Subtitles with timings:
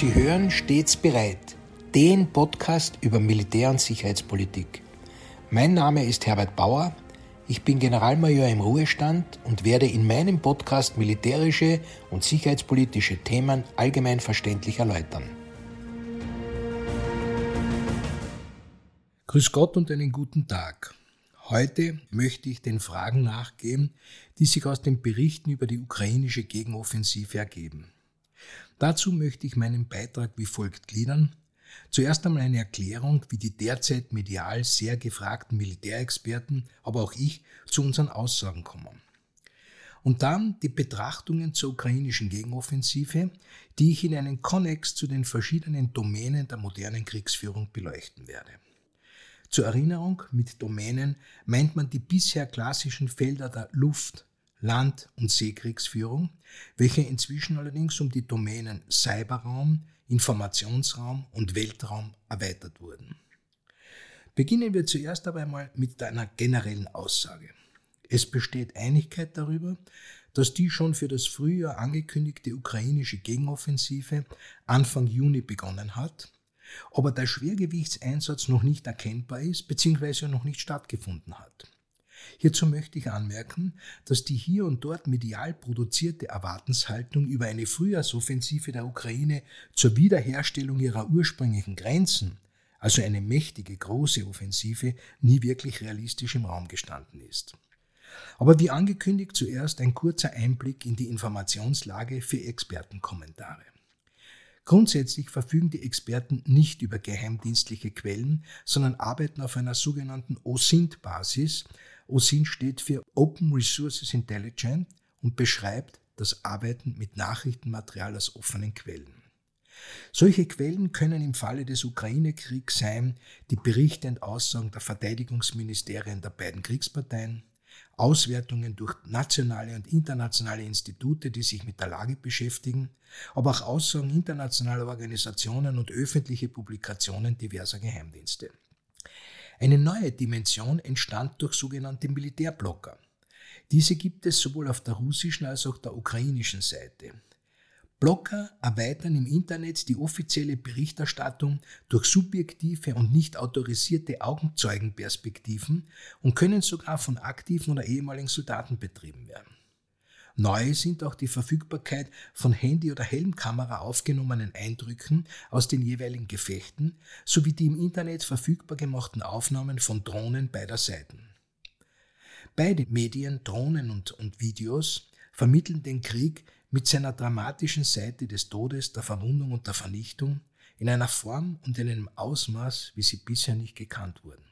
[0.00, 1.58] Sie hören stets bereit,
[1.94, 4.80] den Podcast über Militär- und Sicherheitspolitik.
[5.50, 6.96] Mein Name ist Herbert Bauer,
[7.48, 14.20] ich bin Generalmajor im Ruhestand und werde in meinem Podcast militärische und sicherheitspolitische Themen allgemein
[14.20, 15.24] verständlich erläutern.
[19.26, 20.94] Grüß Gott und einen guten Tag.
[21.50, 23.92] Heute möchte ich den Fragen nachgehen,
[24.38, 27.92] die sich aus den Berichten über die ukrainische Gegenoffensive ergeben.
[28.80, 31.36] Dazu möchte ich meinen Beitrag wie folgt gliedern.
[31.90, 37.82] Zuerst einmal eine Erklärung, wie die derzeit medial sehr gefragten Militärexperten, aber auch ich, zu
[37.82, 39.02] unseren Aussagen kommen.
[40.02, 43.30] Und dann die Betrachtungen zur ukrainischen Gegenoffensive,
[43.78, 48.52] die ich in einen Konnex zu den verschiedenen Domänen der modernen Kriegsführung beleuchten werde.
[49.50, 54.24] Zur Erinnerung, mit Domänen meint man die bisher klassischen Felder der Luft,
[54.60, 56.30] Land- und Seekriegsführung,
[56.76, 63.16] welche inzwischen allerdings um die Domänen Cyberraum, Informationsraum und Weltraum erweitert wurden.
[64.34, 67.50] Beginnen wir zuerst aber einmal mit einer generellen Aussage.
[68.08, 69.76] Es besteht Einigkeit darüber,
[70.34, 74.24] dass die schon für das Frühjahr angekündigte ukrainische Gegenoffensive
[74.66, 76.32] Anfang Juni begonnen hat,
[76.92, 80.28] aber der Schwergewichtseinsatz noch nicht erkennbar ist bzw.
[80.28, 81.70] noch nicht stattgefunden hat.
[82.38, 88.72] Hierzu möchte ich anmerken, dass die hier und dort medial produzierte Erwartenshaltung über eine Frühjahrsoffensive
[88.72, 89.42] der Ukraine
[89.74, 92.38] zur Wiederherstellung ihrer ursprünglichen Grenzen,
[92.78, 97.52] also eine mächtige große Offensive, nie wirklich realistisch im Raum gestanden ist.
[98.38, 103.62] Aber wie angekündigt zuerst ein kurzer Einblick in die Informationslage für Expertenkommentare.
[104.64, 111.64] Grundsätzlich verfügen die Experten nicht über geheimdienstliche Quellen, sondern arbeiten auf einer sogenannten OSINT-Basis,
[112.10, 114.86] OSINT steht für Open Resources Intelligence
[115.22, 119.20] und beschreibt das Arbeiten mit Nachrichtenmaterial aus offenen Quellen.
[120.12, 123.18] Solche Quellen können im Falle des Ukraine-Kriegs sein
[123.50, 127.44] die Berichte und Aussagen der Verteidigungsministerien der beiden Kriegsparteien,
[127.96, 132.90] Auswertungen durch nationale und internationale Institute, die sich mit der Lage beschäftigen,
[133.34, 138.50] aber auch Aussagen internationaler Organisationen und öffentliche Publikationen diverser Geheimdienste.
[139.62, 142.98] Eine neue Dimension entstand durch sogenannte Militärblocker.
[143.70, 147.12] Diese gibt es sowohl auf der russischen als auch der ukrainischen Seite.
[148.00, 151.60] Blocker erweitern im Internet die offizielle Berichterstattung
[151.90, 155.86] durch subjektive und nicht autorisierte Augenzeugenperspektiven
[156.22, 159.59] und können sogar von aktiven oder ehemaligen Soldaten betrieben werden.
[160.40, 166.96] Neu sind auch die Verfügbarkeit von Handy- oder Helmkamera aufgenommenen Eindrücken aus den jeweiligen Gefechten
[167.26, 171.18] sowie die im Internet verfügbar gemachten Aufnahmen von Drohnen beider Seiten.
[172.56, 178.94] Beide Medien, Drohnen und, und Videos, vermitteln den Krieg mit seiner dramatischen Seite des Todes,
[178.94, 180.40] der Verwundung und der Vernichtung
[180.78, 184.49] in einer Form und in einem Ausmaß, wie sie bisher nicht gekannt wurden.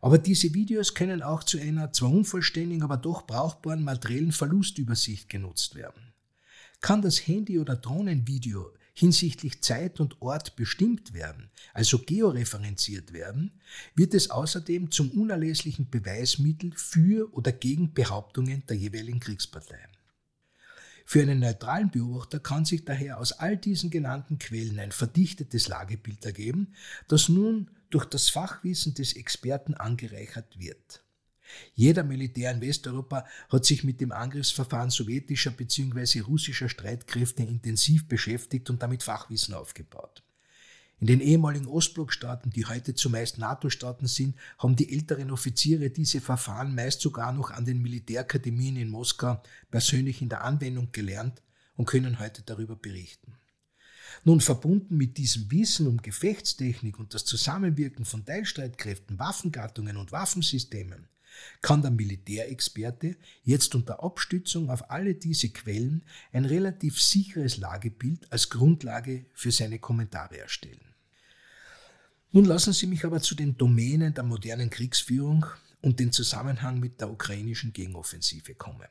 [0.00, 5.74] Aber diese Videos können auch zu einer zwar unvollständigen, aber doch brauchbaren materiellen Verlustübersicht genutzt
[5.74, 6.14] werden.
[6.80, 13.60] Kann das Handy- oder Drohnenvideo hinsichtlich Zeit und Ort bestimmt werden, also georeferenziert werden,
[13.94, 19.78] wird es außerdem zum unerlässlichen Beweismittel für oder gegen Behauptungen der jeweiligen Kriegspartei.
[21.06, 26.24] Für einen neutralen Beobachter kann sich daher aus all diesen genannten Quellen ein verdichtetes Lagebild
[26.24, 26.74] ergeben,
[27.08, 31.02] das nun durch das Fachwissen des Experten angereichert wird.
[31.74, 36.20] Jeder Militär in Westeuropa hat sich mit dem Angriffsverfahren sowjetischer bzw.
[36.20, 40.22] russischer Streitkräfte intensiv beschäftigt und damit Fachwissen aufgebaut.
[41.00, 46.74] In den ehemaligen Ostblockstaaten, die heute zumeist NATO-Staaten sind, haben die älteren Offiziere diese Verfahren
[46.74, 51.42] meist sogar noch an den Militärakademien in Moskau persönlich in der Anwendung gelernt
[51.76, 53.39] und können heute darüber berichten.
[54.24, 61.08] Nun verbunden mit diesem Wissen um Gefechtstechnik und das Zusammenwirken von Teilstreitkräften, Waffengattungen und Waffensystemen
[61.62, 66.02] kann der Militärexperte jetzt unter Abstützung auf alle diese Quellen
[66.32, 70.94] ein relativ sicheres Lagebild als Grundlage für seine Kommentare erstellen.
[72.32, 75.46] Nun lassen Sie mich aber zu den Domänen der modernen Kriegsführung
[75.82, 78.88] und den Zusammenhang mit der ukrainischen Gegenoffensive kommen.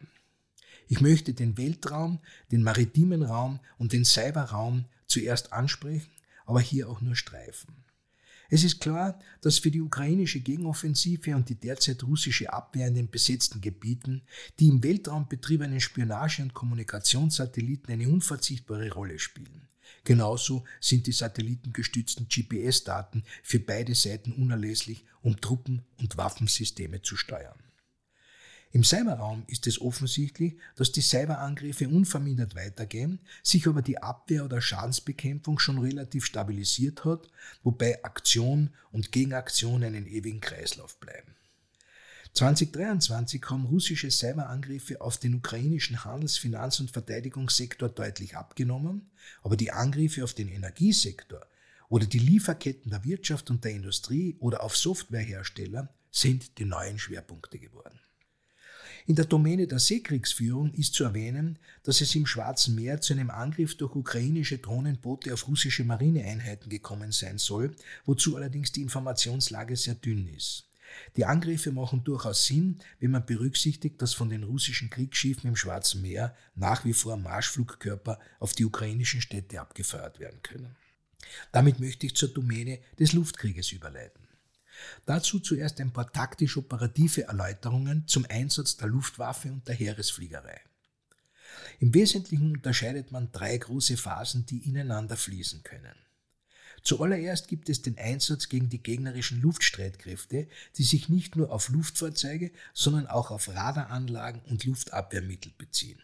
[0.88, 2.20] Ich möchte den Weltraum,
[2.52, 6.12] den maritimen Raum und den Cyberraum zuerst ansprechen,
[6.46, 7.76] aber hier auch nur streifen.
[8.52, 13.12] Es ist klar, dass für die ukrainische Gegenoffensive und die derzeit russische Abwehr in den
[13.12, 14.24] besetzten Gebieten
[14.60, 19.68] die im Weltraum betriebenen Spionage- und Kommunikationssatelliten eine unverzichtbare Rolle spielen.
[20.04, 27.60] Genauso sind die satellitengestützten GPS-Daten für beide Seiten unerlässlich, um Truppen- und Waffensysteme zu steuern.
[28.72, 34.62] Im Cyberraum ist es offensichtlich, dass die Cyberangriffe unvermindert weitergehen, sich aber die Abwehr oder
[34.62, 37.30] Schadensbekämpfung schon relativ stabilisiert hat,
[37.64, 41.36] wobei Aktion und Gegenaktion einen ewigen Kreislauf bleiben.
[42.34, 49.10] 2023 haben russische Cyberangriffe auf den ukrainischen Handels-, Finanz- und Verteidigungssektor deutlich abgenommen,
[49.42, 51.42] aber die Angriffe auf den Energiesektor
[51.90, 57.58] oder die Lieferketten der Wirtschaft und der Industrie oder auf Softwarehersteller sind die neuen Schwerpunkte
[57.58, 58.00] geworden.
[59.10, 63.32] In der Domäne der Seekriegsführung ist zu erwähnen, dass es im Schwarzen Meer zu einem
[63.32, 67.76] Angriff durch ukrainische Drohnenboote auf russische Marineeinheiten gekommen sein soll,
[68.06, 70.70] wozu allerdings die Informationslage sehr dünn ist.
[71.18, 76.04] Die Angriffe machen durchaus Sinn, wenn man berücksichtigt, dass von den russischen Kriegsschiffen im Schwarzen
[76.04, 80.76] Meer nach wie vor Marschflugkörper auf die ukrainischen Städte abgefeuert werden können.
[81.52, 84.19] Damit möchte ich zur Domäne des Luftkrieges überleiten.
[85.06, 90.62] Dazu zuerst ein paar taktisch-operative Erläuterungen zum Einsatz der Luftwaffe und der Heeresfliegerei.
[91.80, 95.96] Im Wesentlichen unterscheidet man drei große Phasen, die ineinander fließen können.
[96.84, 100.48] Zuallererst gibt es den Einsatz gegen die gegnerischen Luftstreitkräfte,
[100.78, 106.02] die sich nicht nur auf Luftfahrzeuge, sondern auch auf Radaranlagen und Luftabwehrmittel beziehen.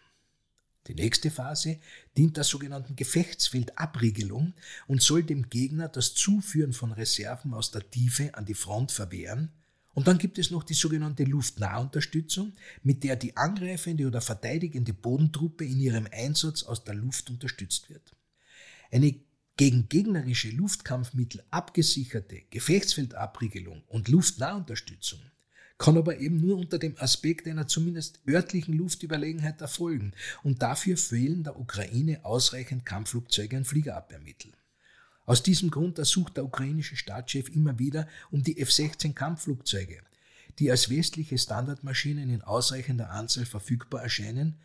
[0.87, 1.79] Die nächste Phase
[2.15, 4.53] dient der sogenannten Gefechtsfeldabriegelung
[4.87, 9.51] und soll dem Gegner das Zuführen von Reserven aus der Tiefe an die Front verwehren.
[9.93, 12.53] Und dann gibt es noch die sogenannte Luftnahunterstützung,
[12.83, 18.11] mit der die angreifende oder verteidigende Bodentruppe in ihrem Einsatz aus der Luft unterstützt wird.
[18.91, 19.15] Eine
[19.57, 25.19] gegen gegnerische Luftkampfmittel abgesicherte Gefechtsfeldabriegelung und Luftnahunterstützung
[25.77, 30.13] kann aber eben nur unter dem Aspekt einer zumindest örtlichen Luftüberlegenheit erfolgen
[30.43, 34.51] und dafür fehlen der Ukraine ausreichend Kampfflugzeuge und Fliegerabwehrmittel.
[35.25, 40.01] Aus diesem Grund ersucht der ukrainische Staatschef immer wieder um die F-16 Kampfflugzeuge,
[40.59, 44.55] die als westliche Standardmaschinen in ausreichender Anzahl verfügbar erscheinen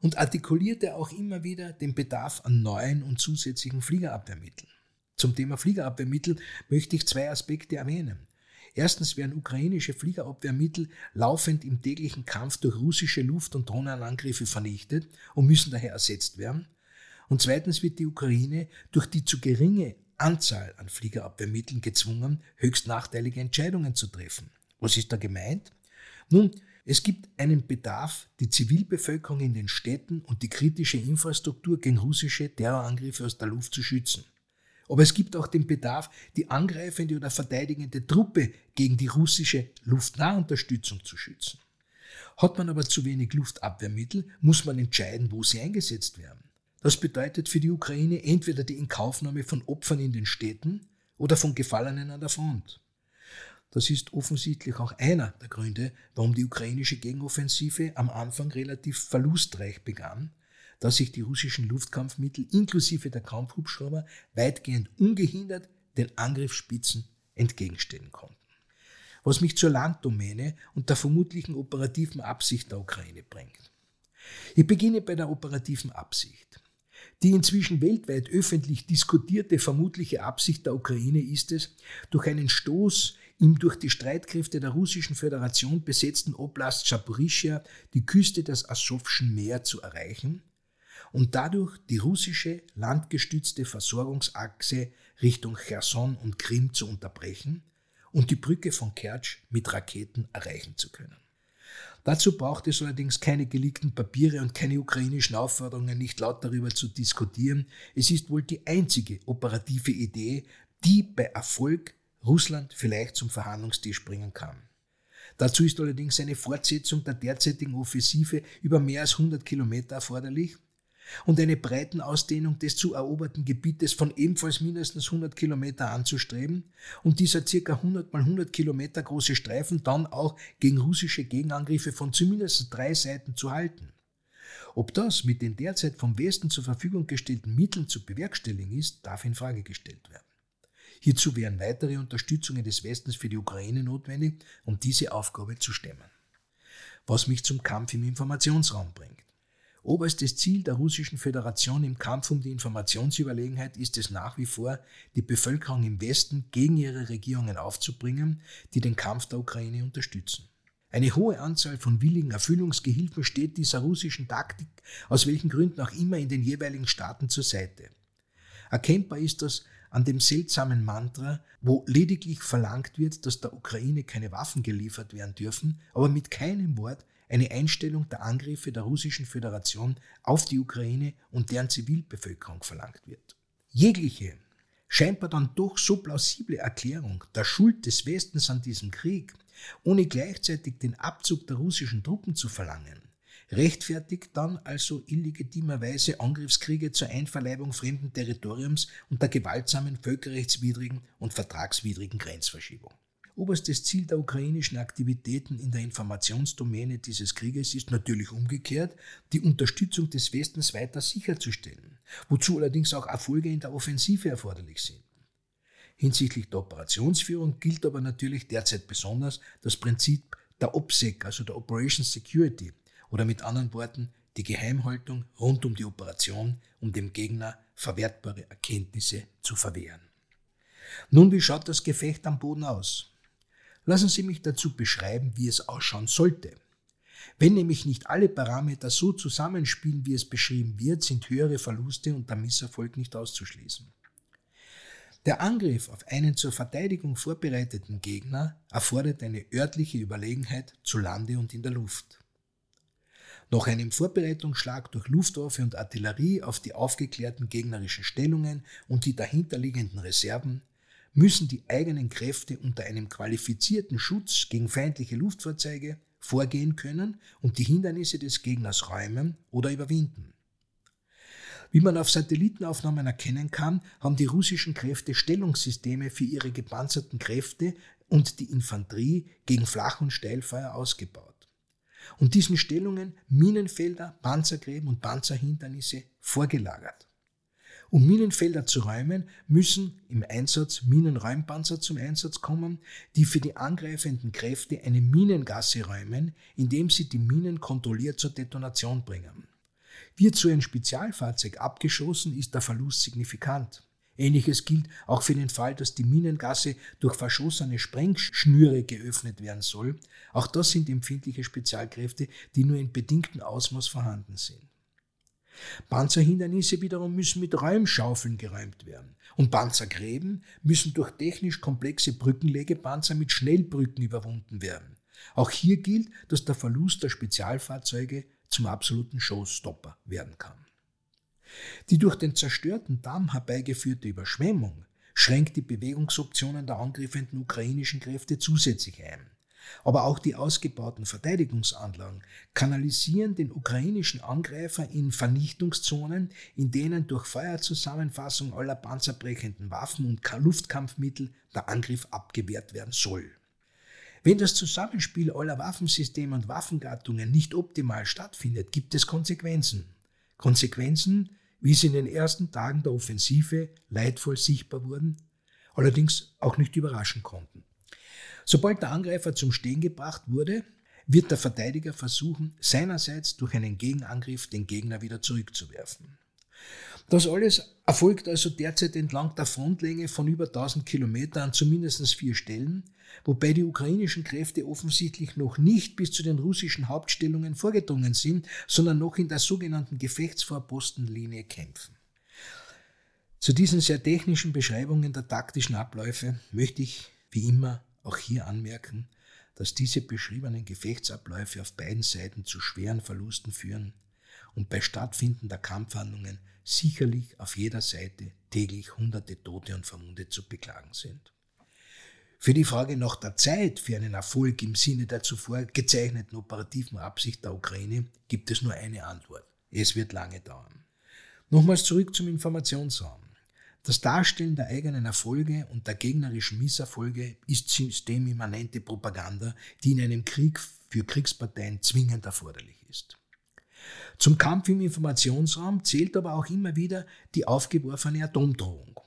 [0.00, 4.70] und artikulierte auch immer wieder den Bedarf an neuen und zusätzlichen Fliegerabwehrmitteln.
[5.16, 6.36] Zum Thema Fliegerabwehrmittel
[6.68, 8.18] möchte ich zwei Aspekte erwähnen.
[8.74, 15.46] Erstens werden ukrainische Fliegerabwehrmittel laufend im täglichen Kampf durch russische Luft- und Drohnenangriffe vernichtet und
[15.46, 16.66] müssen daher ersetzt werden.
[17.28, 23.40] Und zweitens wird die Ukraine durch die zu geringe Anzahl an Fliegerabwehrmitteln gezwungen, höchst nachteilige
[23.40, 24.50] Entscheidungen zu treffen.
[24.80, 25.72] Was ist da gemeint?
[26.30, 26.50] Nun,
[26.84, 32.52] es gibt einen Bedarf, die Zivilbevölkerung in den Städten und die kritische Infrastruktur gegen russische
[32.54, 34.24] Terrorangriffe aus der Luft zu schützen.
[34.92, 41.02] Aber es gibt auch den Bedarf, die angreifende oder verteidigende Truppe gegen die russische Luftnahunterstützung
[41.02, 41.60] zu schützen.
[42.36, 46.44] Hat man aber zu wenig Luftabwehrmittel, muss man entscheiden, wo sie eingesetzt werden.
[46.82, 50.86] Das bedeutet für die Ukraine entweder die Inkaufnahme von Opfern in den Städten
[51.16, 52.82] oder von Gefallenen an der Front.
[53.70, 59.84] Das ist offensichtlich auch einer der Gründe, warum die ukrainische Gegenoffensive am Anfang relativ verlustreich
[59.84, 60.34] begann
[60.82, 67.04] da sich die russischen Luftkampfmittel inklusive der Kampfhubschrauber weitgehend ungehindert den Angriffsspitzen
[67.36, 68.36] entgegenstellen konnten.
[69.22, 73.70] Was mich zur Landdomäne und der vermutlichen operativen Absicht der Ukraine bringt.
[74.56, 76.60] Ich beginne bei der operativen Absicht.
[77.22, 81.76] Die inzwischen weltweit öffentlich diskutierte vermutliche Absicht der Ukraine ist es,
[82.10, 87.62] durch einen Stoß im durch die Streitkräfte der Russischen Föderation besetzten Oblast Chaporischia
[87.94, 90.42] die Küste des Asowschen Meer zu erreichen
[91.12, 97.62] und dadurch die russische landgestützte Versorgungsachse Richtung Cherson und Krim zu unterbrechen
[98.10, 101.16] und die Brücke von Kertsch mit Raketen erreichen zu können.
[102.04, 106.88] Dazu braucht es allerdings keine geleakten Papiere und keine ukrainischen Aufforderungen, nicht laut darüber zu
[106.88, 107.66] diskutieren.
[107.94, 110.44] Es ist wohl die einzige operative Idee,
[110.84, 114.56] die bei Erfolg Russland vielleicht zum Verhandlungstisch bringen kann.
[115.38, 120.56] Dazu ist allerdings eine Fortsetzung der derzeitigen Offensive über mehr als 100 Kilometer erforderlich
[121.26, 126.64] und eine Breitenausdehnung des zu eroberten Gebietes von ebenfalls mindestens 100 Kilometer anzustreben
[127.02, 132.12] und dieser circa 100 mal 100 Kilometer große Streifen dann auch gegen russische Gegenangriffe von
[132.12, 133.92] zumindest drei Seiten zu halten.
[134.74, 139.24] Ob das mit den derzeit vom Westen zur Verfügung gestellten Mitteln zu bewerkstelligen ist, darf
[139.24, 140.24] in Frage gestellt werden.
[141.00, 146.10] Hierzu wären weitere Unterstützungen des Westens für die Ukraine notwendig, um diese Aufgabe zu stemmen.
[147.06, 149.18] Was mich zum Kampf im Informationsraum bringt.
[149.84, 154.78] Oberstes Ziel der Russischen Föderation im Kampf um die Informationsüberlegenheit ist es nach wie vor,
[155.16, 158.40] die Bevölkerung im Westen gegen ihre Regierungen aufzubringen,
[158.74, 160.44] die den Kampf der Ukraine unterstützen.
[160.90, 164.68] Eine hohe Anzahl von willigen Erfüllungsgehilfen steht dieser russischen Taktik
[165.08, 167.90] aus welchen Gründen auch immer in den jeweiligen Staaten zur Seite.
[168.70, 174.30] Erkennbar ist das an dem seltsamen Mantra, wo lediglich verlangt wird, dass der Ukraine keine
[174.30, 179.96] Waffen geliefert werden dürfen, aber mit keinem Wort eine Einstellung der Angriffe der Russischen Föderation
[180.22, 183.36] auf die Ukraine und deren Zivilbevölkerung verlangt wird.
[183.70, 184.36] Jegliche
[184.86, 189.32] scheinbar dann doch so plausible Erklärung der Schuld des Westens an diesem Krieg,
[189.82, 193.00] ohne gleichzeitig den Abzug der russischen Truppen zu verlangen,
[193.50, 202.18] rechtfertigt dann also illegitimerweise Angriffskriege zur Einverleibung fremden Territoriums und der gewaltsamen völkerrechtswidrigen und vertragswidrigen
[202.18, 202.92] Grenzverschiebung.
[203.34, 208.94] Oberstes Ziel der ukrainischen Aktivitäten in der Informationsdomäne dieses Krieges ist natürlich umgekehrt,
[209.32, 211.98] die Unterstützung des Westens weiter sicherzustellen,
[212.28, 215.00] wozu allerdings auch Erfolge in der Offensive erforderlich sind.
[215.96, 222.04] Hinsichtlich der Operationsführung gilt aber natürlich derzeit besonders das Prinzip der OPSEC, also der Operation
[222.04, 222.72] Security,
[223.08, 229.24] oder mit anderen Worten die Geheimhaltung rund um die Operation, um dem Gegner verwertbare Erkenntnisse
[229.40, 230.00] zu verwehren.
[231.10, 233.11] Nun, wie schaut das Gefecht am Boden aus?
[233.84, 236.54] Lassen Sie mich dazu beschreiben, wie es ausschauen sollte.
[237.38, 242.28] Wenn nämlich nicht alle Parameter so zusammenspielen, wie es beschrieben wird, sind höhere Verluste und
[242.28, 243.92] der Misserfolg nicht auszuschließen.
[245.24, 251.54] Der Angriff auf einen zur Verteidigung vorbereiteten Gegner erfordert eine örtliche Überlegenheit zu Lande und
[251.54, 252.18] in der Luft.
[253.50, 260.00] Nach einem Vorbereitungsschlag durch Luftwaffe und Artillerie auf die aufgeklärten gegnerischen Stellungen und die dahinterliegenden
[260.00, 260.62] Reserven
[261.14, 267.64] müssen die eigenen Kräfte unter einem qualifizierten Schutz gegen feindliche Luftfahrzeuge vorgehen können und die
[267.64, 270.32] Hindernisse des Gegners räumen oder überwinden.
[271.70, 277.74] Wie man auf Satellitenaufnahmen erkennen kann, haben die russischen Kräfte Stellungssysteme für ihre gepanzerten Kräfte
[278.08, 281.48] und die Infanterie gegen Flach- und Steilfeuer ausgebaut.
[282.18, 287.08] Und diesen Stellungen Minenfelder, Panzergräben und Panzerhindernisse vorgelagert.
[287.92, 292.78] Um Minenfelder zu räumen, müssen im Einsatz Minenräumpanzer zum Einsatz kommen,
[293.16, 299.04] die für die angreifenden Kräfte eine Minengasse räumen, indem sie die Minen kontrolliert zur Detonation
[299.04, 299.46] bringen.
[300.16, 303.86] Wird so ein Spezialfahrzeug abgeschossen, ist der Verlust signifikant.
[304.16, 310.00] Ähnliches gilt auch für den Fall, dass die Minengasse durch verschossene Sprengschnüre geöffnet werden soll.
[310.32, 314.71] Auch das sind empfindliche Spezialkräfte, die nur in bedingtem Ausmaß vorhanden sind.
[315.88, 319.16] Panzerhindernisse wiederum müssen mit Räumschaufeln geräumt werden.
[319.36, 324.96] Und Panzergräben müssen durch technisch komplexe Brückenlegepanzer mit Schnellbrücken überwunden werden.
[325.34, 330.66] Auch hier gilt, dass der Verlust der Spezialfahrzeuge zum absoluten Showstopper werden kann.
[331.90, 339.02] Die durch den zerstörten Damm herbeigeführte Überschwemmung schränkt die Bewegungsoptionen der angriffenden ukrainischen Kräfte zusätzlich
[339.04, 339.31] ein.
[339.84, 342.22] Aber auch die ausgebauten Verteidigungsanlagen
[342.54, 351.32] kanalisieren den ukrainischen Angreifer in Vernichtungszonen, in denen durch Feuerzusammenfassung aller panzerbrechenden Waffen und Luftkampfmittel
[351.54, 353.30] der Angriff abgewehrt werden soll.
[354.24, 359.86] Wenn das Zusammenspiel aller Waffensysteme und Waffengattungen nicht optimal stattfindet, gibt es Konsequenzen.
[360.36, 365.16] Konsequenzen, wie sie in den ersten Tagen der Offensive leidvoll sichtbar wurden,
[365.74, 367.64] allerdings auch nicht überraschen konnten.
[368.44, 370.64] Sobald der Angreifer zum Stehen gebracht wurde,
[371.06, 376.18] wird der Verteidiger versuchen, seinerseits durch einen Gegenangriff den Gegner wieder zurückzuwerfen.
[377.08, 382.34] Das alles erfolgt also derzeit entlang der Frontlänge von über 1000 Kilometern an zumindest vier
[382.34, 382.84] Stellen,
[383.24, 388.98] wobei die ukrainischen Kräfte offensichtlich noch nicht bis zu den russischen Hauptstellungen vorgedrungen sind, sondern
[388.98, 391.96] noch in der sogenannten Gefechtsvorpostenlinie kämpfen.
[393.40, 399.08] Zu diesen sehr technischen Beschreibungen der taktischen Abläufe möchte ich wie immer auch hier anmerken,
[399.54, 403.92] dass diese beschriebenen Gefechtsabläufe auf beiden Seiten zu schweren Verlusten führen
[404.54, 410.48] und bei Stattfinden der Kampfhandlungen sicherlich auf jeder Seite täglich hunderte Tote und Verwundete zu
[410.48, 411.32] beklagen sind.
[412.38, 416.98] Für die Frage nach der Zeit für einen Erfolg im Sinne der zuvor gezeichneten operativen
[416.98, 419.46] Absicht der Ukraine gibt es nur eine Antwort.
[419.70, 420.84] Es wird lange dauern.
[421.50, 423.21] Nochmals zurück zum Informationsraum.
[423.84, 430.24] Das Darstellen der eigenen Erfolge und der gegnerischen Misserfolge ist systemimmanente Propaganda, die in einem
[430.24, 433.18] Krieg für Kriegsparteien zwingend erforderlich ist.
[434.18, 439.00] Zum Kampf im Informationsraum zählt aber auch immer wieder die aufgeworfene Atomdrohung.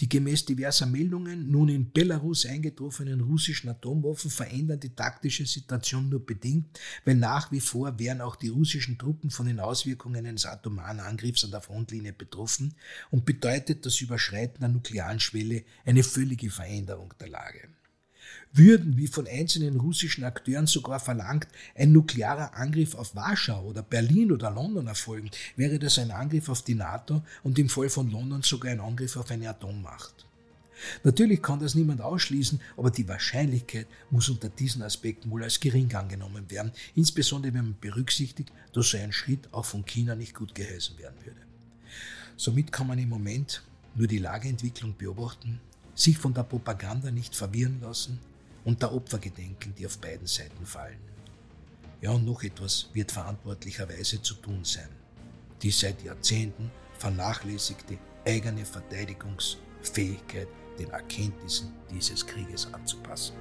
[0.00, 6.24] Die gemäß diverser Meldungen nun in Belarus eingetroffenen russischen Atomwaffen verändern die taktische Situation nur
[6.24, 11.00] bedingt, weil nach wie vor wären auch die russischen Truppen von den Auswirkungen eines atomaren
[11.00, 12.74] Angriffs an der Frontlinie betroffen
[13.10, 17.68] und bedeutet das Überschreiten der nuklearen Schwelle eine völlige Veränderung der Lage.
[18.52, 21.46] Würden, wie von einzelnen russischen Akteuren sogar verlangt,
[21.76, 26.62] ein nuklearer Angriff auf Warschau oder Berlin oder London erfolgen, wäre das ein Angriff auf
[26.62, 30.26] die NATO und im Fall von London sogar ein Angriff auf eine Atommacht.
[31.04, 35.94] Natürlich kann das niemand ausschließen, aber die Wahrscheinlichkeit muss unter diesen Aspekten wohl als gering
[35.94, 40.54] angenommen werden, insbesondere wenn man berücksichtigt, dass so ein Schritt auch von China nicht gut
[40.54, 41.40] geheißen werden würde.
[42.36, 43.62] Somit kann man im Moment
[43.94, 45.60] nur die Lageentwicklung beobachten,
[46.00, 48.18] sich von der Propaganda nicht verwirren lassen
[48.64, 50.98] und der Opfer gedenken, die auf beiden Seiten fallen.
[52.00, 54.88] Ja, und noch etwas wird verantwortlicherweise zu tun sein.
[55.62, 63.34] Die seit Jahrzehnten vernachlässigte eigene Verteidigungsfähigkeit den Erkenntnissen dieses Krieges anzupassen.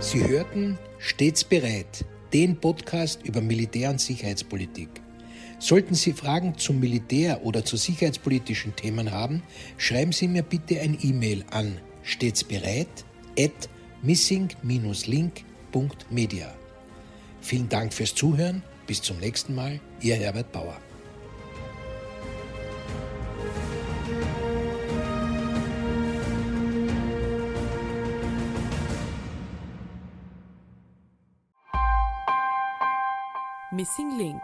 [0.00, 4.88] Sie hörten stets bereit den Podcast über Militär- und Sicherheitspolitik.
[5.58, 9.42] Sollten Sie Fragen zum Militär oder zu sicherheitspolitischen Themen haben,
[9.76, 13.04] schreiben Sie mir bitte ein E-Mail an stets bereit
[13.38, 13.68] at
[14.02, 16.54] missing-link.media.
[17.42, 18.62] Vielen Dank fürs Zuhören.
[18.86, 19.80] Bis zum nächsten Mal.
[20.00, 20.78] Ihr Herbert Bauer.
[33.80, 34.42] Missing Link